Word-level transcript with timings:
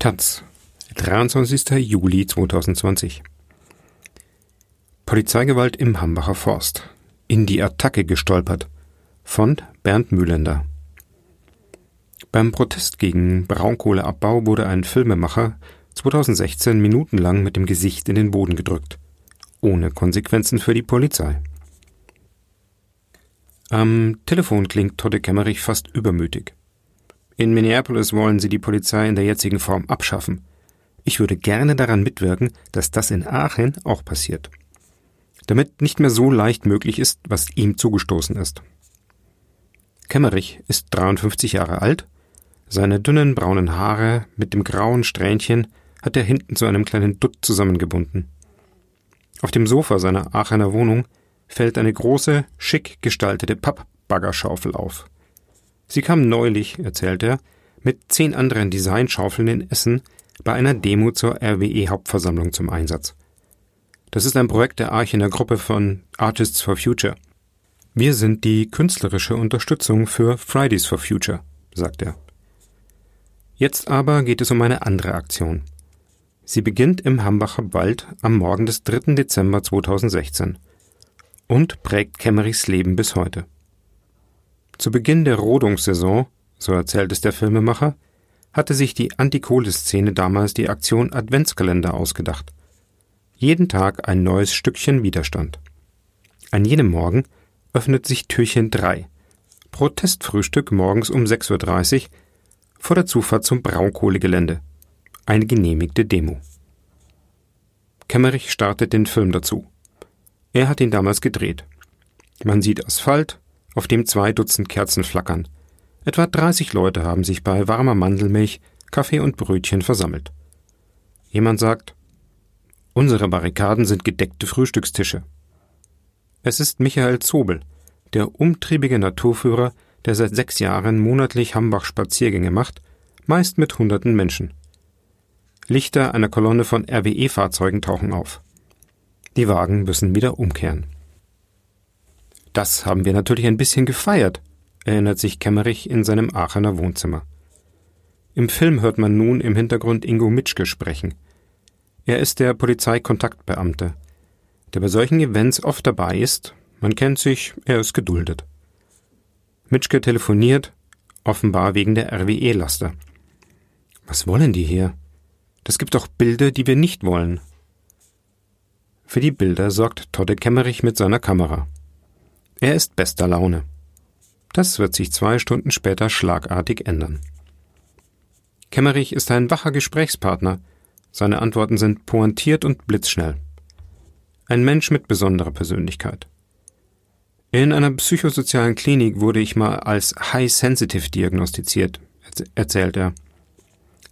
Taz, 0.00 0.42
23. 0.96 1.72
Juli 1.86 2.24
2020. 2.24 3.22
Polizeigewalt 5.04 5.76
im 5.76 6.00
Hambacher 6.00 6.34
Forst. 6.34 6.88
In 7.28 7.44
die 7.44 7.62
Attacke 7.62 8.06
gestolpert. 8.06 8.70
Von 9.24 9.58
Bernd 9.82 10.10
Mühlender. 10.10 10.64
Beim 12.32 12.50
Protest 12.50 12.98
gegen 12.98 13.46
Braunkohleabbau 13.46 14.46
wurde 14.46 14.66
ein 14.66 14.84
Filmemacher 14.84 15.58
2016 15.96 16.80
minutenlang 16.80 17.42
mit 17.42 17.56
dem 17.56 17.66
Gesicht 17.66 18.08
in 18.08 18.14
den 18.14 18.30
Boden 18.30 18.56
gedrückt. 18.56 18.98
Ohne 19.60 19.90
Konsequenzen 19.90 20.60
für 20.60 20.72
die 20.72 20.80
Polizei. 20.82 21.42
Am 23.68 24.16
Telefon 24.24 24.66
klingt 24.66 24.96
Todde 24.96 25.20
Kemmerich 25.20 25.60
fast 25.60 25.88
übermütig. 25.88 26.54
In 27.36 27.54
Minneapolis 27.54 28.12
wollen 28.12 28.38
sie 28.38 28.48
die 28.48 28.58
Polizei 28.58 29.08
in 29.08 29.14
der 29.14 29.24
jetzigen 29.24 29.58
Form 29.58 29.84
abschaffen. 29.86 30.44
Ich 31.04 31.20
würde 31.20 31.36
gerne 31.36 31.76
daran 31.76 32.02
mitwirken, 32.02 32.50
dass 32.72 32.90
das 32.90 33.10
in 33.10 33.26
Aachen 33.26 33.74
auch 33.84 34.04
passiert. 34.04 34.50
Damit 35.46 35.80
nicht 35.80 36.00
mehr 36.00 36.10
so 36.10 36.30
leicht 36.30 36.66
möglich 36.66 36.98
ist, 36.98 37.20
was 37.28 37.48
ihm 37.56 37.76
zugestoßen 37.76 38.36
ist. 38.36 38.62
Kemmerich 40.08 40.60
ist 40.68 40.88
53 40.90 41.52
Jahre 41.54 41.82
alt. 41.82 42.06
Seine 42.68 43.00
dünnen 43.00 43.34
braunen 43.34 43.76
Haare 43.76 44.26
mit 44.36 44.54
dem 44.54 44.64
grauen 44.64 45.02
Strähnchen 45.02 45.68
hat 46.02 46.16
er 46.16 46.22
hinten 46.22 46.56
zu 46.56 46.66
einem 46.66 46.84
kleinen 46.84 47.18
Dutt 47.20 47.38
zusammengebunden. 47.42 48.28
Auf 49.42 49.50
dem 49.50 49.66
Sofa 49.66 49.98
seiner 49.98 50.34
Aachener 50.34 50.72
Wohnung 50.72 51.06
fällt 51.48 51.78
eine 51.78 51.92
große, 51.92 52.44
schick 52.58 52.98
gestaltete 53.00 53.56
Pappbaggerschaufel 53.56 54.74
auf. 54.74 55.06
Sie 55.90 56.02
kam 56.02 56.28
neulich, 56.28 56.78
erzählt 56.78 57.24
er, 57.24 57.40
mit 57.82 58.12
zehn 58.12 58.32
anderen 58.32 58.70
Designschaufeln 58.70 59.48
in 59.48 59.70
Essen 59.70 60.02
bei 60.44 60.52
einer 60.52 60.72
Demo 60.72 61.10
zur 61.10 61.42
RWE-Hauptversammlung 61.42 62.52
zum 62.52 62.70
Einsatz. 62.70 63.16
Das 64.12 64.24
ist 64.24 64.36
ein 64.36 64.46
Projekt 64.46 64.78
der 64.78 64.92
Aachener 64.92 65.28
Gruppe 65.28 65.58
von 65.58 66.02
Artists 66.16 66.62
for 66.62 66.76
Future. 66.76 67.16
Wir 67.92 68.14
sind 68.14 68.44
die 68.44 68.70
künstlerische 68.70 69.34
Unterstützung 69.34 70.06
für 70.06 70.38
Fridays 70.38 70.86
for 70.86 70.98
Future, 70.98 71.40
sagt 71.74 72.02
er. 72.02 72.14
Jetzt 73.56 73.88
aber 73.88 74.22
geht 74.22 74.40
es 74.40 74.52
um 74.52 74.62
eine 74.62 74.82
andere 74.82 75.14
Aktion. 75.14 75.62
Sie 76.44 76.62
beginnt 76.62 77.00
im 77.00 77.24
Hambacher 77.24 77.74
Wald 77.74 78.06
am 78.22 78.36
Morgen 78.36 78.64
des 78.64 78.84
3. 78.84 79.14
Dezember 79.16 79.64
2016 79.64 80.56
und 81.48 81.82
prägt 81.82 82.18
Kemmerichs 82.18 82.68
Leben 82.68 82.94
bis 82.94 83.16
heute. 83.16 83.44
Zu 84.80 84.90
Beginn 84.90 85.26
der 85.26 85.36
Rodungssaison, 85.36 86.26
so 86.58 86.72
erzählt 86.72 87.12
es 87.12 87.20
der 87.20 87.34
Filmemacher, 87.34 87.96
hatte 88.54 88.72
sich 88.72 88.94
die 88.94 89.10
Antikohle-Szene 89.18 90.14
damals 90.14 90.54
die 90.54 90.70
Aktion 90.70 91.12
Adventskalender 91.12 91.92
ausgedacht. 91.92 92.54
Jeden 93.36 93.68
Tag 93.68 94.08
ein 94.08 94.22
neues 94.22 94.54
Stückchen 94.54 95.02
Widerstand. 95.02 95.58
An 96.50 96.64
jenem 96.64 96.88
Morgen 96.88 97.24
öffnet 97.74 98.06
sich 98.06 98.26
Türchen 98.26 98.70
3. 98.70 99.06
Protestfrühstück 99.70 100.72
morgens 100.72 101.10
um 101.10 101.24
6.30 101.24 102.04
Uhr 102.04 102.08
vor 102.78 102.94
der 102.94 103.04
Zufahrt 103.04 103.44
zum 103.44 103.60
Braunkohlegelände. 103.60 104.62
Eine 105.26 105.44
genehmigte 105.44 106.06
Demo. 106.06 106.40
Kemmerich 108.08 108.50
startet 108.50 108.94
den 108.94 109.04
Film 109.04 109.30
dazu. 109.30 109.66
Er 110.54 110.70
hat 110.70 110.80
ihn 110.80 110.90
damals 110.90 111.20
gedreht. 111.20 111.64
Man 112.44 112.62
sieht 112.62 112.86
Asphalt, 112.86 113.38
auf 113.80 113.88
dem 113.88 114.04
zwei 114.04 114.30
Dutzend 114.34 114.68
Kerzen 114.68 115.04
flackern. 115.04 115.48
Etwa 116.04 116.26
30 116.26 116.74
Leute 116.74 117.02
haben 117.02 117.24
sich 117.24 117.42
bei 117.42 117.66
warmer 117.66 117.94
Mandelmilch, 117.94 118.60
Kaffee 118.90 119.20
und 119.20 119.38
Brötchen 119.38 119.80
versammelt. 119.80 120.32
Jemand 121.30 121.60
sagt, 121.60 121.94
unsere 122.92 123.26
Barrikaden 123.28 123.86
sind 123.86 124.04
gedeckte 124.04 124.46
Frühstückstische. 124.46 125.22
Es 126.42 126.60
ist 126.60 126.80
Michael 126.80 127.20
Zobel, 127.20 127.60
der 128.12 128.38
umtriebige 128.38 128.98
Naturführer, 128.98 129.72
der 130.04 130.14
seit 130.14 130.36
sechs 130.36 130.58
Jahren 130.58 130.98
monatlich 130.98 131.54
Hambach 131.54 131.86
Spaziergänge 131.86 132.50
macht, 132.50 132.82
meist 133.24 133.56
mit 133.56 133.78
hunderten 133.78 134.14
Menschen. 134.14 134.52
Lichter 135.68 136.12
einer 136.14 136.28
Kolonne 136.28 136.64
von 136.64 136.84
RWE-Fahrzeugen 136.84 137.80
tauchen 137.80 138.12
auf. 138.12 138.42
Die 139.38 139.48
Wagen 139.48 139.84
müssen 139.84 140.14
wieder 140.14 140.38
umkehren. 140.38 140.84
Das 142.52 142.84
haben 142.84 143.04
wir 143.04 143.12
natürlich 143.12 143.46
ein 143.46 143.56
bisschen 143.56 143.86
gefeiert, 143.86 144.42
erinnert 144.84 145.18
sich 145.18 145.38
Kemmerich 145.38 145.88
in 145.88 146.04
seinem 146.04 146.34
Aachener 146.34 146.78
Wohnzimmer. 146.78 147.22
Im 148.34 148.48
Film 148.48 148.80
hört 148.80 148.98
man 148.98 149.16
nun 149.16 149.40
im 149.40 149.54
Hintergrund 149.54 150.04
Ingo 150.04 150.30
Mitschke 150.30 150.66
sprechen. 150.66 151.14
Er 152.06 152.18
ist 152.18 152.40
der 152.40 152.54
Polizeikontaktbeamte, 152.54 153.94
der 154.72 154.80
bei 154.80 154.88
solchen 154.88 155.20
Events 155.20 155.62
oft 155.62 155.86
dabei 155.86 156.18
ist. 156.18 156.54
Man 156.80 156.94
kennt 156.94 157.18
sich, 157.18 157.54
er 157.66 157.78
ist 157.78 157.92
geduldet. 157.92 158.44
Mitschke 159.68 160.00
telefoniert, 160.00 160.72
offenbar 161.22 161.74
wegen 161.74 161.94
der 161.94 162.12
RWE-Laster. 162.12 162.92
Was 164.06 164.26
wollen 164.26 164.52
die 164.52 164.64
hier? 164.64 164.94
Das 165.62 165.78
gibt 165.78 165.94
doch 165.94 166.08
Bilder, 166.08 166.50
die 166.50 166.66
wir 166.66 166.74
nicht 166.74 167.04
wollen. 167.04 167.40
Für 169.06 169.20
die 169.20 169.30
Bilder 169.30 169.70
sorgt 169.70 170.12
Todde 170.12 170.34
Kemmerich 170.34 170.82
mit 170.82 170.96
seiner 170.96 171.18
Kamera. 171.18 171.68
Er 172.60 172.74
ist 172.74 172.94
bester 172.94 173.26
Laune. 173.26 173.64
Das 174.52 174.78
wird 174.78 174.94
sich 174.94 175.12
zwei 175.12 175.38
Stunden 175.38 175.70
später 175.70 176.10
schlagartig 176.10 176.86
ändern. 176.86 177.20
Kemmerich 178.70 179.14
ist 179.14 179.30
ein 179.30 179.50
wacher 179.50 179.72
Gesprächspartner. 179.72 180.60
Seine 181.10 181.40
Antworten 181.40 181.78
sind 181.78 182.04
pointiert 182.04 182.66
und 182.66 182.86
blitzschnell. 182.86 183.36
Ein 184.46 184.62
Mensch 184.62 184.90
mit 184.90 185.08
besonderer 185.08 185.52
Persönlichkeit. 185.52 186.26
In 187.50 187.72
einer 187.72 187.90
psychosozialen 187.92 188.74
Klinik 188.74 189.20
wurde 189.20 189.40
ich 189.40 189.56
mal 189.56 189.80
als 189.80 190.14
High 190.32 190.52
Sensitive 190.52 191.08
diagnostiziert, 191.08 191.98
erzählt 192.54 192.96
er. 192.96 193.12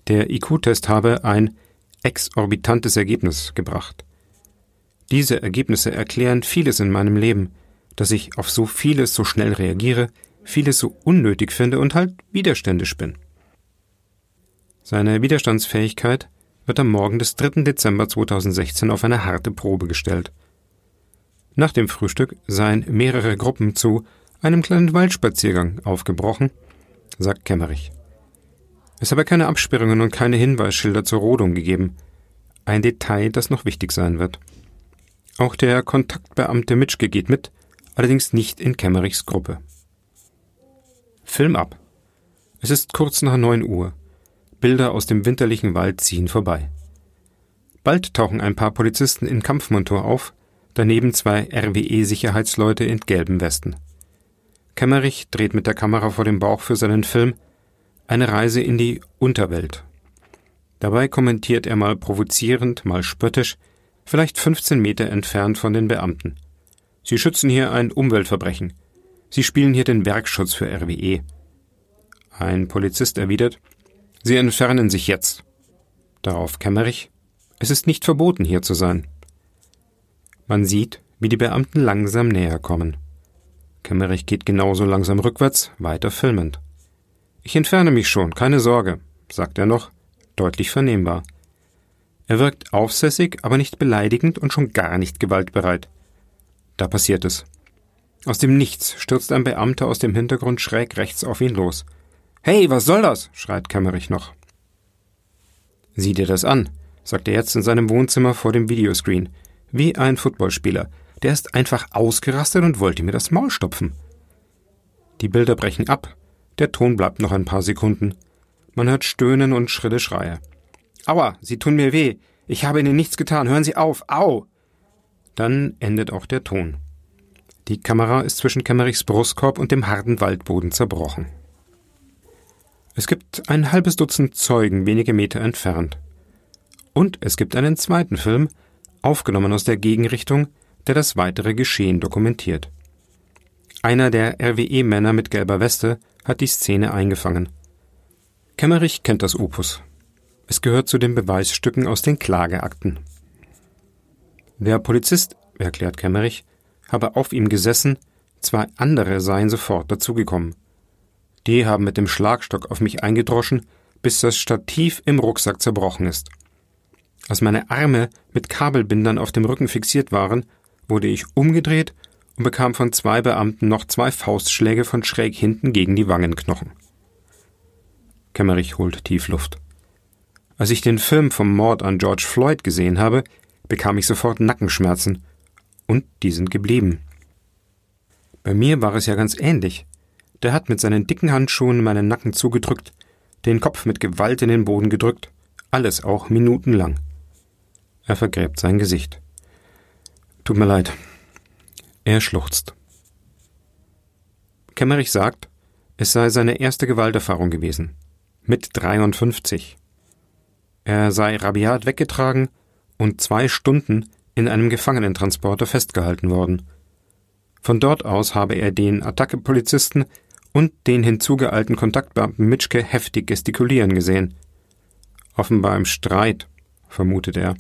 Der 0.09 0.31
IQ-Test 0.31 0.89
habe 0.89 1.23
ein 1.25 1.57
exorbitantes 2.03 2.97
Ergebnis 2.97 3.53
gebracht. 3.55 4.05
Diese 5.11 5.43
Ergebnisse 5.43 5.93
erklären 5.93 6.43
vieles 6.43 6.81
in 6.81 6.91
meinem 6.91 7.17
Leben, 7.17 7.53
dass 7.99 8.13
ich 8.13 8.39
auf 8.39 8.49
so 8.49 8.65
vieles 8.65 9.13
so 9.13 9.25
schnell 9.25 9.53
reagiere, 9.53 10.09
vieles 10.45 10.79
so 10.79 10.97
unnötig 11.03 11.51
finde 11.51 11.81
und 11.81 11.97
halt 11.97 12.15
widerständisch 12.31 12.97
bin. 12.97 13.19
Seine 14.85 15.21
Widerstandsfähigkeit 15.21 16.29
wird 16.65 16.79
am 16.79 16.91
Morgen 16.91 17.19
des 17.19 17.35
3. 17.35 17.65
Dezember 17.65 18.09
2016 18.09 18.93
auf 18.93 19.03
eine 19.03 19.25
harte 19.25 19.51
Probe 19.51 19.89
gestellt. 19.89 20.31
Nach 21.57 21.73
dem 21.73 21.89
Frühstück 21.89 22.37
seien 22.47 22.85
mehrere 22.89 23.37
Gruppen 23.37 23.75
zu 23.75 24.05
einem 24.43 24.63
kleinen 24.63 24.93
Waldspaziergang 24.93 25.81
aufgebrochen, 25.83 26.53
sagt 27.19 27.45
Kemmerich. 27.45 27.91
Es 29.01 29.11
habe 29.11 29.25
keine 29.25 29.49
Absperrungen 29.49 30.01
und 30.01 30.13
keine 30.13 30.37
Hinweisschilder 30.37 31.03
zur 31.03 31.19
Rodung 31.19 31.57
gegeben. 31.57 31.97
Ein 32.65 32.83
Detail, 32.83 33.31
das 33.31 33.51
noch 33.51 33.65
wichtig 33.65 33.91
sein 33.91 34.21
wird. 34.21 34.39
Auch 35.37 35.57
der 35.57 35.83
Kontaktbeamte 35.83 36.77
Mitschke 36.77 37.09
geht 37.09 37.29
mit, 37.29 37.51
allerdings 37.99 38.33
nicht 38.33 38.61
in 38.61 38.77
Kemmerichs 38.77 39.27
Gruppe. 39.27 39.59
Film 41.25 41.57
ab. 41.57 41.77
Es 42.61 42.71
ist 42.71 42.93
kurz 42.93 43.23
nach 43.23 43.37
neun 43.37 43.65
Uhr. 43.65 43.93
Bilder 44.61 44.93
aus 44.93 45.07
dem 45.07 45.27
winterlichen 45.27 45.75
Wald 45.75 46.01
ziehen 46.01 46.29
vorbei. 46.29 46.71
Bald 47.83 48.15
tauchen 48.15 48.41
ein 48.41 48.55
paar 48.55 48.71
Polizisten 48.71 49.27
in 49.27 49.43
Kampfmontur 49.43 50.05
auf, 50.05 50.33
daneben 50.75 51.13
zwei 51.13 51.49
RWE-Sicherheitsleute 51.53 52.85
in 52.85 53.01
gelben 53.01 53.41
Westen. 53.41 53.75
Kemmerich 54.77 55.29
dreht 55.31 55.55
mit 55.55 55.67
der 55.67 55.75
Kamera 55.75 56.11
vor 56.11 56.25
dem 56.25 56.39
Bauch 56.39 56.61
für 56.61 56.77
seinen 56.77 57.03
Film 57.03 57.35
eine 58.07 58.29
Reise 58.29 58.61
in 58.61 58.79
die 58.79 59.01
Unterwelt. 59.19 59.83
Dabei 60.79 61.09
kommentiert 61.09 61.67
er 61.67 61.75
mal 61.75 61.97
provozierend, 61.97 62.85
mal 62.85 63.03
spöttisch, 63.03 63.57
vielleicht 64.05 64.39
15 64.39 64.79
Meter 64.79 65.11
entfernt 65.11 65.59
von 65.59 65.73
den 65.73 65.89
Beamten. 65.89 66.37
Sie 67.09 67.17
schützen 67.17 67.49
hier 67.49 67.73
ein 67.73 67.91
Umweltverbrechen. 67.91 68.75
Sie 69.31 69.43
spielen 69.43 69.73
hier 69.73 69.85
den 69.85 70.05
Werkschutz 70.05 70.53
für 70.53 70.71
RWE. 70.71 71.21
Ein 72.39 72.69
Polizist 72.69 73.17
erwidert, 73.17 73.59
Sie 74.23 74.37
entfernen 74.37 74.91
sich 74.91 75.07
jetzt. 75.07 75.43
Darauf 76.21 76.59
Kemmerich, 76.59 77.11
es 77.61 77.71
ist 77.71 77.87
nicht 77.87 78.05
verboten, 78.05 78.45
hier 78.45 78.61
zu 78.61 78.75
sein. 78.75 79.07
Man 80.49 80.67
sieht, 80.67 81.01
wie 81.19 81.31
die 81.31 81.39
Beamten 81.39 81.81
langsam 81.81 82.29
näher 82.29 82.59
kommen. 82.59 82.99
Kemmerich 83.85 84.27
geht 84.27 84.45
genauso 84.45 84.85
langsam 84.85 85.19
rückwärts, 85.19 85.71
weiter 85.79 86.11
filmend. 86.11 86.61
Ich 87.43 87.57
entferne 87.57 87.91
mich 87.91 88.11
schon, 88.11 88.35
keine 88.35 88.61
Sorge, 88.61 89.01
sagt 89.33 89.57
er 89.57 89.65
noch, 89.65 89.93
deutlich 90.37 90.71
vernehmbar. 90.71 91.23
Er 92.27 92.39
wirkt 92.39 92.75
aufsässig, 92.75 93.39
aber 93.41 93.57
nicht 93.57 93.79
beleidigend 93.79 94.39
und 94.39 94.53
schon 94.53 94.75
gar 94.75 94.99
nicht 94.99 95.19
gewaltbereit. 95.21 95.89
Da 96.79 96.89
passiert 96.89 97.27
es. 97.27 97.45
Aus 98.25 98.39
dem 98.39 98.57
Nichts 98.57 98.95
stürzt 98.99 99.33
ein 99.33 99.45
Beamter 99.45 99.87
aus 99.87 99.99
dem 99.99 100.15
Hintergrund 100.15 100.61
schräg 100.61 100.97
rechts 100.97 101.25
auf 101.25 101.43
ihn 101.43 101.55
los. 101.55 101.85
Hey, 102.41 102.71
was 102.71 102.87
soll 102.87 103.03
das? 103.03 103.29
schreit 103.33 103.69
Kemmerich 103.69 104.09
noch. 104.09 104.33
Sieh 105.95 106.15
dir 106.15 106.27
das 106.27 106.45
an, 106.45 106.71
sagt 107.05 107.29
er 107.29 107.35
jetzt 107.35 107.55
in 107.57 107.63
seinem 107.63 107.91
Wohnzimmer 107.91 108.33
vor 108.33 108.53
dem 108.53 108.69
Videoscreen. 108.69 109.29
Wie 109.73 109.97
ein 109.97 110.17
Footballspieler. 110.17 110.89
Der 111.23 111.33
ist 111.33 111.55
einfach 111.55 111.89
ausgerastet 111.91 112.63
und 112.63 112.79
wollte 112.79 113.03
mir 113.03 113.13
das 113.13 113.31
Maul 113.31 113.51
stopfen. 113.51 113.93
Die 115.21 115.29
Bilder 115.29 115.57
brechen 115.57 115.89
ab. 115.89 116.17
Der 116.59 116.71
Ton 116.71 116.97
bleibt 116.97 117.21
noch 117.21 117.33
ein 117.33 117.45
paar 117.45 117.63
Sekunden. 117.63 118.15
Man 118.75 118.89
hört 118.89 119.05
Stöhnen 119.05 119.53
und 119.53 119.71
schrille 119.71 119.99
Schreie. 119.99 120.39
Aua, 121.07 121.37
Sie 121.41 121.59
tun 121.59 121.75
mir 121.75 121.93
weh. 121.93 122.19
Ich 122.47 122.65
habe 122.65 122.79
Ihnen 122.79 122.95
nichts 122.95 123.17
getan. 123.17 123.49
Hören 123.49 123.65
Sie 123.65 123.77
auf. 123.77 124.05
Au! 124.07 124.47
Dann 125.39 125.77
endet 125.79 126.13
auch 126.13 126.27
der 126.27 126.43
Ton. 126.43 126.79
Die 127.69 127.81
Kamera 127.81 128.23
ist 128.23 128.39
zwischen 128.39 128.65
Kemmerichs 128.65 129.05
Brustkorb 129.05 129.61
und 129.61 129.71
dem 129.71 129.87
harten 129.87 130.21
Waldboden 130.21 130.73
zerbrochen. 130.73 131.27
Es 132.97 133.07
gibt 133.07 133.49
ein 133.49 133.71
halbes 133.71 133.95
Dutzend 133.95 134.35
Zeugen 134.35 134.85
wenige 134.85 135.13
Meter 135.13 135.41
entfernt. 135.41 135.97
Und 136.93 137.19
es 137.21 137.37
gibt 137.37 137.55
einen 137.55 137.77
zweiten 137.77 138.17
Film, 138.17 138.49
aufgenommen 139.01 139.53
aus 139.53 139.63
der 139.63 139.77
Gegenrichtung, 139.77 140.49
der 140.89 140.97
das 140.97 141.15
weitere 141.17 141.55
Geschehen 141.55 142.01
dokumentiert. 142.01 142.73
Einer 143.83 144.11
der 144.11 144.41
RWE-Männer 144.43 145.13
mit 145.13 145.31
gelber 145.31 145.61
Weste 145.61 146.01
hat 146.25 146.41
die 146.41 146.49
Szene 146.49 146.93
eingefangen. 146.93 147.49
Kemmerich 148.57 149.05
kennt 149.05 149.23
das 149.23 149.39
Opus. 149.39 149.85
Es 150.49 150.63
gehört 150.63 150.89
zu 150.89 150.99
den 150.99 151.15
Beweisstücken 151.15 151.87
aus 151.87 152.03
den 152.03 152.19
Klageakten. 152.19 152.99
Der 154.59 154.81
Polizist, 154.81 155.37
erklärt 155.59 155.97
Kemmerich, 155.97 156.45
habe 156.89 157.15
auf 157.15 157.33
ihm 157.33 157.49
gesessen, 157.49 157.97
zwei 158.41 158.67
andere 158.77 159.21
seien 159.21 159.51
sofort 159.51 159.91
dazugekommen. 159.91 160.57
Die 161.47 161.65
haben 161.65 161.85
mit 161.85 161.97
dem 161.97 162.09
Schlagstock 162.09 162.71
auf 162.71 162.81
mich 162.81 163.03
eingedroschen, 163.05 163.67
bis 164.03 164.21
das 164.21 164.37
Stativ 164.37 165.01
im 165.05 165.21
Rucksack 165.21 165.63
zerbrochen 165.63 166.07
ist. 166.07 166.29
Als 167.29 167.41
meine 167.41 167.71
Arme 167.71 168.11
mit 168.33 168.49
Kabelbindern 168.49 169.19
auf 169.19 169.33
dem 169.33 169.45
Rücken 169.45 169.69
fixiert 169.69 170.13
waren, 170.13 170.45
wurde 170.89 171.07
ich 171.07 171.25
umgedreht 171.35 171.95
und 172.37 172.45
bekam 172.45 172.75
von 172.75 172.93
zwei 172.93 173.23
Beamten 173.23 173.69
noch 173.69 173.85
zwei 173.85 174.11
Faustschläge 174.11 174.85
von 174.85 175.05
schräg 175.05 175.37
hinten 175.37 175.73
gegen 175.73 175.95
die 175.95 176.09
Wangenknochen. 176.09 176.73
Kemmerich 178.35 178.79
holt 178.79 179.05
tief 179.05 179.29
Luft. 179.29 179.59
Als 180.57 180.71
ich 180.71 180.81
den 180.81 180.99
Film 180.99 181.31
vom 181.31 181.55
Mord 181.55 181.83
an 181.83 181.99
George 181.99 182.25
Floyd 182.27 182.65
gesehen 182.65 182.99
habe, 182.99 183.23
bekam 183.69 183.99
ich 183.99 184.07
sofort 184.07 184.41
Nackenschmerzen. 184.41 185.23
Und 185.87 186.05
die 186.23 186.33
sind 186.33 186.51
geblieben. 186.51 187.01
Bei 188.43 188.55
mir 188.55 188.83
war 188.83 188.95
es 188.95 189.07
ja 189.07 189.15
ganz 189.15 189.39
ähnlich. 189.39 189.87
Der 190.43 190.53
hat 190.53 190.69
mit 190.69 190.81
seinen 190.81 191.07
dicken 191.07 191.33
Handschuhen 191.33 191.83
meinen 191.83 192.09
Nacken 192.09 192.33
zugedrückt, 192.33 192.93
den 193.45 193.61
Kopf 193.61 193.87
mit 193.87 194.01
Gewalt 194.01 194.43
in 194.43 194.49
den 194.49 194.65
Boden 194.65 194.89
gedrückt, 194.89 195.31
alles 195.71 196.05
auch 196.05 196.31
minutenlang. 196.31 197.01
Er 198.07 198.17
vergräbt 198.17 198.59
sein 198.59 198.79
Gesicht. 198.79 199.21
Tut 200.45 200.57
mir 200.57 200.65
leid. 200.65 200.93
Er 202.05 202.21
schluchzt. 202.21 202.75
Kemmerich 204.75 205.11
sagt, 205.11 205.49
es 205.97 206.13
sei 206.13 206.31
seine 206.31 206.61
erste 206.61 206.87
Gewalterfahrung 206.87 207.51
gewesen. 207.51 207.97
Mit 208.43 208.71
53. 208.73 209.77
Er 210.85 211.13
sei 211.13 211.37
rabiat 211.37 211.85
weggetragen 211.85 212.49
und 212.99 213.21
zwei 213.21 213.49
Stunden 213.49 214.11
in 214.35 214.49
einem 214.49 214.69
Gefangenentransporter 214.69 215.67
festgehalten 215.67 216.31
worden. 216.31 216.63
Von 217.63 217.81
dort 217.81 218.05
aus 218.05 218.35
habe 218.35 218.55
er 218.55 218.71
den 218.71 219.03
Attacke-Polizisten 219.03 220.05
und 220.53 220.73
den 220.87 221.03
hinzugeeilten 221.03 221.77
Kontaktbeamten 221.77 222.47
Mitschke 222.47 222.83
heftig 222.83 223.27
gestikulieren 223.27 223.95
gesehen. 223.95 224.35
Offenbar 225.35 225.77
im 225.77 225.85
Streit, 225.85 226.49
vermutet 226.89 227.37
er. 227.37 227.57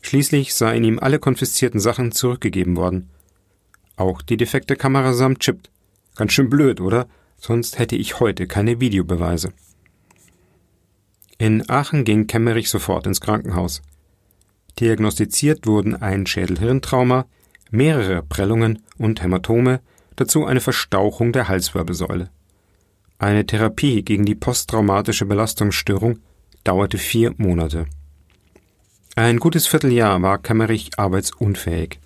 Schließlich 0.00 0.54
seien 0.54 0.84
ihm 0.84 0.98
alle 0.98 1.18
konfiszierten 1.18 1.80
Sachen 1.80 2.12
zurückgegeben 2.12 2.76
worden. 2.76 3.10
Auch 3.96 4.22
die 4.22 4.36
defekte 4.36 4.76
Kamera 4.76 5.12
samt 5.12 5.40
Chip. 5.40 5.68
Ganz 6.16 6.32
schön 6.32 6.50
blöd, 6.50 6.80
oder? 6.80 7.06
Sonst 7.36 7.78
hätte 7.78 7.96
ich 7.96 8.20
heute 8.20 8.46
keine 8.46 8.80
Videobeweise. 8.80 9.52
In 11.38 11.68
Aachen 11.68 12.04
ging 12.04 12.26
Kemmerich 12.26 12.70
sofort 12.70 13.06
ins 13.06 13.20
Krankenhaus. 13.20 13.82
Diagnostiziert 14.80 15.66
wurden 15.66 15.94
ein 15.94 16.26
Schädelhirntrauma, 16.26 17.26
mehrere 17.70 18.22
Prellungen 18.22 18.82
und 18.98 19.22
Hämatome, 19.22 19.80
dazu 20.16 20.44
eine 20.44 20.60
Verstauchung 20.60 21.32
der 21.32 21.48
Halswirbelsäule. 21.48 22.30
Eine 23.18 23.46
Therapie 23.46 24.02
gegen 24.02 24.24
die 24.24 24.34
posttraumatische 24.34 25.26
Belastungsstörung 25.26 26.18
dauerte 26.64 26.98
vier 26.98 27.34
Monate. 27.36 27.86
Ein 29.16 29.38
gutes 29.38 29.68
Vierteljahr 29.68 30.20
war 30.22 30.38
Kemmerich 30.38 30.98
arbeitsunfähig. 30.98 32.00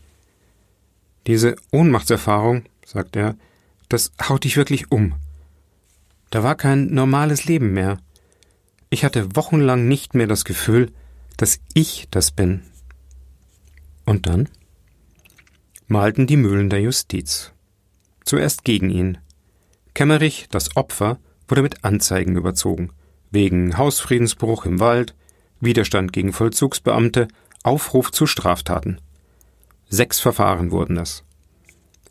Diese 1.27 1.57
Ohnmachtserfahrung, 1.73 2.65
sagt 2.85 3.17
er, 3.17 3.37
das 3.89 4.13
haut 4.29 4.45
dich 4.45 4.57
wirklich 4.59 4.93
um. 4.93 5.15
Da 6.31 6.43
war 6.43 6.55
kein 6.55 6.93
normales 6.93 7.47
Leben 7.47 7.73
mehr. 7.73 7.99
Ich 8.91 9.05
hatte 9.05 9.35
wochenlang 9.35 9.89
nicht 9.89 10.15
mehr 10.15 10.27
das 10.27 10.45
Gefühl, 10.45 10.93
dass 11.39 11.61
ich 11.73 12.09
das 12.11 12.31
bin. 12.31 12.63
Und 14.05 14.27
dann 14.27 14.51
malten 15.87 16.27
die 16.27 16.37
Mühlen 16.37 16.69
der 16.69 16.83
Justiz. 16.83 17.53
Zuerst 18.25 18.65
gegen 18.65 18.91
ihn. 18.91 19.19
Kemmerich, 19.95 20.49
das 20.51 20.77
Opfer, 20.77 21.19
wurde 21.47 21.63
mit 21.63 21.85
Anzeigen 21.85 22.37
überzogen. 22.37 22.91
Wegen 23.31 23.79
Hausfriedensbruch 23.79 24.67
im 24.67 24.81
Wald, 24.81 25.15
Widerstand 25.61 26.13
gegen 26.13 26.33
Vollzugsbeamte, 26.33 27.29
Aufruf 27.63 28.13
zu 28.13 28.27
Straftaten. 28.27 29.01
Sechs 29.89 30.21
Verfahren 30.21 30.71
wurden 30.71 30.97
das. 30.97 31.25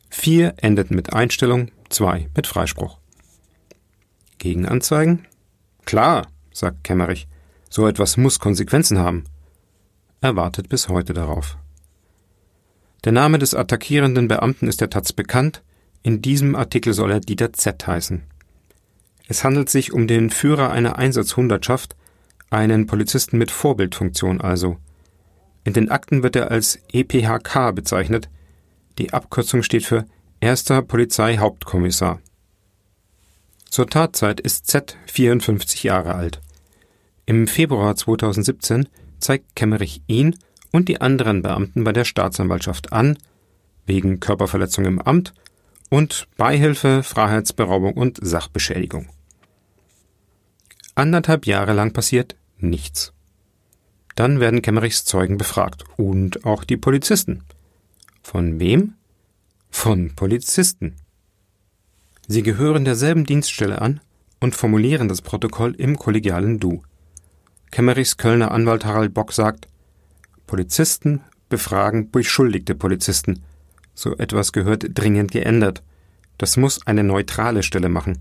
Vier 0.09 0.55
endeten 0.57 0.95
mit 0.95 1.13
Einstellung, 1.13 1.71
zwei 1.89 2.29
mit 2.35 2.47
Freispruch. 2.47 2.99
Gegenanzeigen? 4.37 5.27
Klar, 5.85 6.27
sagt 6.51 6.83
Kemmerich. 6.83 7.27
So 7.69 7.87
etwas 7.87 8.17
muss 8.17 8.39
Konsequenzen 8.39 8.99
haben. 8.99 9.25
Er 10.21 10.35
wartet 10.35 10.69
bis 10.69 10.89
heute 10.89 11.13
darauf. 11.13 11.57
Der 13.03 13.11
Name 13.11 13.37
des 13.37 13.53
attackierenden 13.53 14.27
Beamten 14.27 14.67
ist 14.67 14.81
der 14.81 14.89
Taz 14.89 15.13
bekannt. 15.13 15.63
In 16.03 16.21
diesem 16.21 16.55
Artikel 16.55 16.93
soll 16.93 17.11
er 17.11 17.19
Dieter 17.19 17.53
Z 17.53 17.85
heißen. 17.85 18.23
Es 19.27 19.43
handelt 19.43 19.69
sich 19.69 19.93
um 19.93 20.07
den 20.07 20.29
Führer 20.29 20.71
einer 20.71 20.97
Einsatzhundertschaft, 20.97 21.95
einen 22.49 22.87
Polizisten 22.87 23.37
mit 23.37 23.51
Vorbildfunktion 23.51 24.41
also. 24.41 24.77
In 25.63 25.73
den 25.73 25.91
Akten 25.91 26.23
wird 26.23 26.35
er 26.37 26.49
als 26.49 26.79
EPHK 26.93 27.73
bezeichnet. 27.75 28.29
Die 28.97 29.13
Abkürzung 29.13 29.63
steht 29.63 29.85
für 29.85 30.05
Erster 30.39 30.81
Polizeihauptkommissar. 30.81 32.21
Zur 33.69 33.87
Tatzeit 33.87 34.39
ist 34.39 34.67
Z 34.67 34.95
54 35.07 35.83
Jahre 35.83 36.15
alt. 36.15 36.41
Im 37.29 37.45
Februar 37.45 37.93
2017 37.93 38.87
zeigt 39.19 39.53
Kemmerich 39.57 40.01
ihn 40.07 40.37
und 40.71 40.87
die 40.87 41.01
anderen 41.01 41.41
Beamten 41.41 41.83
bei 41.83 41.91
der 41.91 42.05
Staatsanwaltschaft 42.05 42.93
an, 42.93 43.17
wegen 43.85 44.21
Körperverletzung 44.21 44.85
im 44.85 45.01
Amt 45.01 45.33
und 45.89 46.29
Beihilfe, 46.37 47.03
Freiheitsberaubung 47.03 47.95
und 47.95 48.17
Sachbeschädigung. 48.21 49.09
Anderthalb 50.95 51.45
Jahre 51.45 51.73
lang 51.73 51.91
passiert 51.91 52.37
nichts. 52.59 53.11
Dann 54.15 54.39
werden 54.39 54.61
Kemmerichs 54.61 55.03
Zeugen 55.03 55.37
befragt 55.37 55.83
und 55.97 56.45
auch 56.45 56.63
die 56.63 56.77
Polizisten. 56.77 57.43
Von 58.21 58.61
wem? 58.61 58.93
Von 59.69 60.15
Polizisten. 60.15 60.95
Sie 62.29 62.41
gehören 62.41 62.85
derselben 62.85 63.25
Dienststelle 63.25 63.81
an 63.81 63.99
und 64.39 64.55
formulieren 64.55 65.09
das 65.09 65.21
Protokoll 65.21 65.75
im 65.75 65.97
kollegialen 65.97 66.61
Du. 66.61 66.83
Kemmerichs 67.71 68.17
Kölner 68.17 68.51
Anwalt 68.51 68.85
Harald 68.85 69.13
Bock 69.13 69.33
sagt, 69.33 69.67
Polizisten 70.45 71.21
befragen 71.49 72.11
beschuldigte 72.11 72.75
Polizisten. 72.75 73.43
So 73.93 74.15
etwas 74.17 74.51
gehört 74.51 74.85
dringend 74.93 75.31
geändert. 75.31 75.83
Das 76.37 76.57
muss 76.57 76.85
eine 76.85 77.03
neutrale 77.03 77.63
Stelle 77.63 77.89
machen. 77.89 78.19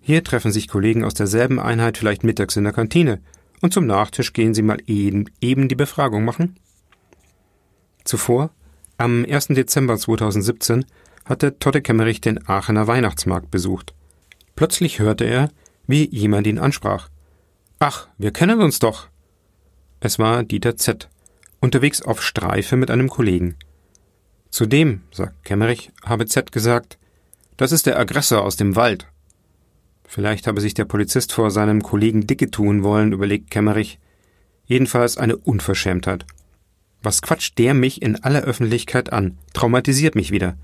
Hier 0.00 0.24
treffen 0.24 0.52
sich 0.52 0.68
Kollegen 0.68 1.04
aus 1.04 1.14
derselben 1.14 1.58
Einheit 1.58 1.98
vielleicht 1.98 2.24
mittags 2.24 2.56
in 2.56 2.64
der 2.64 2.72
Kantine 2.72 3.20
und 3.60 3.72
zum 3.72 3.86
Nachtisch 3.86 4.32
gehen 4.32 4.54
sie 4.54 4.62
mal 4.62 4.78
eben, 4.86 5.26
eben 5.40 5.68
die 5.68 5.74
Befragung 5.74 6.24
machen. 6.24 6.56
Zuvor, 8.04 8.50
am 8.96 9.24
1. 9.24 9.48
Dezember 9.48 9.98
2017, 9.98 10.84
hatte 11.24 11.58
Totte 11.58 11.82
Kemmerich 11.82 12.20
den 12.20 12.48
Aachener 12.48 12.86
Weihnachtsmarkt 12.86 13.50
besucht. 13.50 13.94
Plötzlich 14.56 14.98
hörte 14.98 15.24
er, 15.24 15.50
wie 15.86 16.08
jemand 16.08 16.46
ihn 16.46 16.58
ansprach. 16.58 17.08
Ach, 17.82 18.08
wir 18.18 18.30
kennen 18.30 18.60
uns 18.60 18.78
doch. 18.78 19.08
Es 20.00 20.18
war 20.18 20.42
Dieter 20.42 20.76
Z., 20.76 21.08
unterwegs 21.60 22.02
auf 22.02 22.22
Streife 22.22 22.76
mit 22.76 22.90
einem 22.90 23.08
Kollegen. 23.08 23.56
Zudem, 24.50 25.00
sagt 25.10 25.44
Kemmerich, 25.44 25.90
habe 26.04 26.26
Z 26.26 26.52
gesagt, 26.52 26.98
das 27.56 27.72
ist 27.72 27.86
der 27.86 27.98
Aggressor 27.98 28.42
aus 28.42 28.56
dem 28.56 28.76
Wald. 28.76 29.06
Vielleicht 30.04 30.46
habe 30.46 30.60
sich 30.60 30.74
der 30.74 30.84
Polizist 30.84 31.32
vor 31.32 31.50
seinem 31.50 31.82
Kollegen 31.82 32.26
dicke 32.26 32.50
tun 32.50 32.82
wollen, 32.82 33.12
überlegt 33.12 33.50
Kemmerich. 33.50 33.98
Jedenfalls 34.66 35.16
eine 35.16 35.38
Unverschämtheit. 35.38 36.26
Was 37.02 37.22
quatscht 37.22 37.56
der 37.56 37.72
mich 37.72 38.02
in 38.02 38.22
aller 38.22 38.42
Öffentlichkeit 38.42 39.10
an? 39.10 39.38
Traumatisiert 39.54 40.16
mich 40.16 40.30
wieder. 40.30 40.58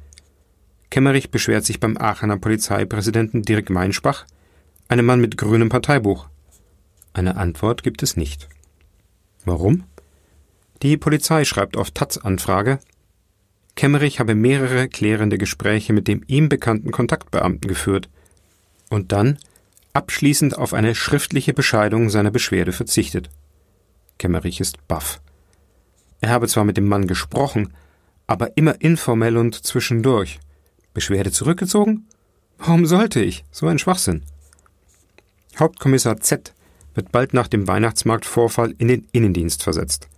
Kemmerich 0.90 1.30
beschwert 1.30 1.64
sich 1.64 1.80
beim 1.80 1.96
Aachener 1.96 2.36
Polizeipräsidenten 2.36 3.40
Dirk 3.40 3.70
Meinspach, 3.70 4.26
einem 4.88 5.06
Mann 5.06 5.22
mit 5.22 5.38
grünem 5.38 5.70
Parteibuch. 5.70 6.28
Eine 7.16 7.36
Antwort 7.36 7.82
gibt 7.82 8.02
es 8.02 8.18
nicht. 8.18 8.46
Warum? 9.46 9.84
Die 10.82 10.98
Polizei 10.98 11.46
schreibt 11.46 11.78
auf 11.78 11.90
Taz-Anfrage, 11.90 12.78
Kemmerich 13.74 14.20
habe 14.20 14.34
mehrere 14.34 14.86
klärende 14.86 15.38
Gespräche 15.38 15.94
mit 15.94 16.08
dem 16.08 16.22
ihm 16.26 16.50
bekannten 16.50 16.90
Kontaktbeamten 16.90 17.68
geführt 17.68 18.10
und 18.90 19.12
dann 19.12 19.38
abschließend 19.94 20.58
auf 20.58 20.74
eine 20.74 20.94
schriftliche 20.94 21.54
Bescheidung 21.54 22.10
seiner 22.10 22.30
Beschwerde 22.30 22.72
verzichtet. 22.72 23.30
Kemmerich 24.18 24.60
ist 24.60 24.86
baff. 24.86 25.22
Er 26.20 26.28
habe 26.28 26.48
zwar 26.48 26.64
mit 26.64 26.76
dem 26.76 26.86
Mann 26.86 27.06
gesprochen, 27.06 27.72
aber 28.26 28.58
immer 28.58 28.78
informell 28.82 29.38
und 29.38 29.54
zwischendurch. 29.54 30.38
Beschwerde 30.92 31.32
zurückgezogen? 31.32 32.08
Warum 32.58 32.84
sollte 32.84 33.22
ich? 33.22 33.46
So 33.50 33.68
ein 33.68 33.78
Schwachsinn. 33.78 34.22
Hauptkommissar 35.58 36.20
Z 36.20 36.52
wird 36.96 37.12
bald 37.12 37.34
nach 37.34 37.46
dem 37.46 37.68
Weihnachtsmarktvorfall 37.68 38.74
in 38.78 38.88
den 38.88 39.06
Innendienst 39.12 39.62
versetzt. 39.62 40.08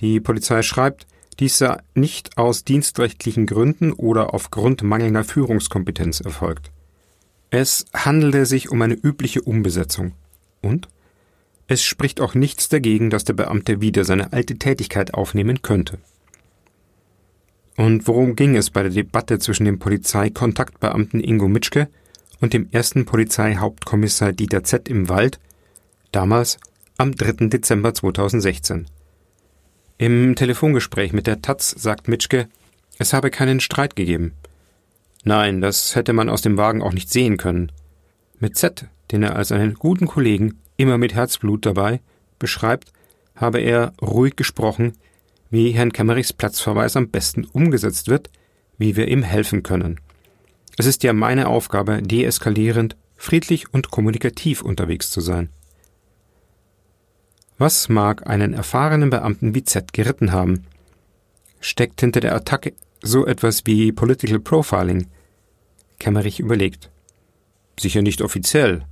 Die 0.00 0.20
Polizei 0.20 0.62
schreibt, 0.62 1.06
dies 1.38 1.58
sei 1.58 1.76
nicht 1.94 2.38
aus 2.38 2.64
dienstrechtlichen 2.64 3.46
Gründen 3.46 3.92
oder 3.92 4.32
aufgrund 4.32 4.82
mangelnder 4.82 5.24
Führungskompetenz 5.24 6.20
erfolgt. 6.20 6.70
Es 7.50 7.84
handelte 7.94 8.46
sich 8.46 8.70
um 8.70 8.80
eine 8.80 8.94
übliche 8.94 9.42
Umbesetzung. 9.42 10.12
Und? 10.62 10.88
Es 11.68 11.82
spricht 11.84 12.20
auch 12.20 12.34
nichts 12.34 12.68
dagegen, 12.68 13.10
dass 13.10 13.24
der 13.24 13.34
Beamte 13.34 13.80
wieder 13.80 14.04
seine 14.04 14.32
alte 14.32 14.56
Tätigkeit 14.56 15.14
aufnehmen 15.14 15.62
könnte. 15.62 15.98
Und 17.76 18.06
worum 18.08 18.36
ging 18.36 18.56
es 18.56 18.70
bei 18.70 18.82
der 18.82 18.92
Debatte 18.92 19.38
zwischen 19.38 19.66
dem 19.66 19.78
Polizeikontaktbeamten 19.78 21.20
Ingo 21.20 21.48
Mitschke 21.48 21.88
und 22.40 22.52
dem 22.52 22.68
ersten 22.70 23.04
Polizeihauptkommissar 23.04 24.32
Dieter 24.32 24.64
Z. 24.64 24.88
im 24.88 25.08
Wald, 25.08 25.38
damals 26.16 26.56
am 26.96 27.14
3. 27.14 27.48
Dezember 27.48 27.92
2016? 27.92 28.86
Im 29.98 30.34
Telefongespräch 30.34 31.12
mit 31.12 31.26
der 31.26 31.42
Taz 31.42 31.74
sagt 31.76 32.08
Mitschke, 32.08 32.48
es 32.96 33.12
habe 33.12 33.30
keinen 33.30 33.60
Streit 33.60 33.96
gegeben. 33.96 34.32
Nein, 35.24 35.60
das 35.60 35.94
hätte 35.94 36.14
man 36.14 36.30
aus 36.30 36.40
dem 36.40 36.56
Wagen 36.56 36.80
auch 36.80 36.94
nicht 36.94 37.10
sehen 37.10 37.36
können. 37.36 37.70
Mit 38.38 38.56
Z, 38.56 38.86
den 39.10 39.24
er 39.24 39.36
als 39.36 39.52
einen 39.52 39.74
guten 39.74 40.06
Kollegen 40.06 40.58
immer 40.78 40.96
mit 40.96 41.12
Herzblut 41.12 41.66
dabei, 41.66 42.00
beschreibt, 42.38 42.94
habe 43.34 43.58
er 43.60 43.92
ruhig 44.00 44.36
gesprochen, 44.36 44.94
wie 45.50 45.72
Herrn 45.72 45.92
Kemmerichs 45.92 46.32
Platzverweis 46.32 46.96
am 46.96 47.10
besten 47.10 47.44
umgesetzt 47.44 48.08
wird, 48.08 48.30
wie 48.78 48.96
wir 48.96 49.08
ihm 49.08 49.22
helfen 49.22 49.62
können. 49.62 50.00
Es 50.78 50.86
ist 50.86 51.02
ja 51.02 51.12
meine 51.12 51.48
Aufgabe, 51.48 52.00
deeskalierend, 52.00 52.96
friedlich 53.16 53.74
und 53.74 53.90
kommunikativ 53.90 54.62
unterwegs 54.62 55.10
zu 55.10 55.20
sein. 55.20 55.50
Was 57.58 57.88
mag 57.88 58.26
einen 58.26 58.52
erfahrenen 58.52 59.08
Beamten 59.08 59.54
wie 59.54 59.64
Z 59.64 59.94
geritten 59.94 60.32
haben? 60.32 60.64
Steckt 61.60 62.00
hinter 62.00 62.20
der 62.20 62.34
Attacke 62.34 62.74
so 63.02 63.26
etwas 63.26 63.62
wie 63.64 63.92
Political 63.92 64.40
Profiling? 64.40 65.06
Kemmerich 65.98 66.38
überlegt. 66.38 66.90
Sicher 67.78 68.02
nicht 68.02 68.20
offiziell, 68.20 68.84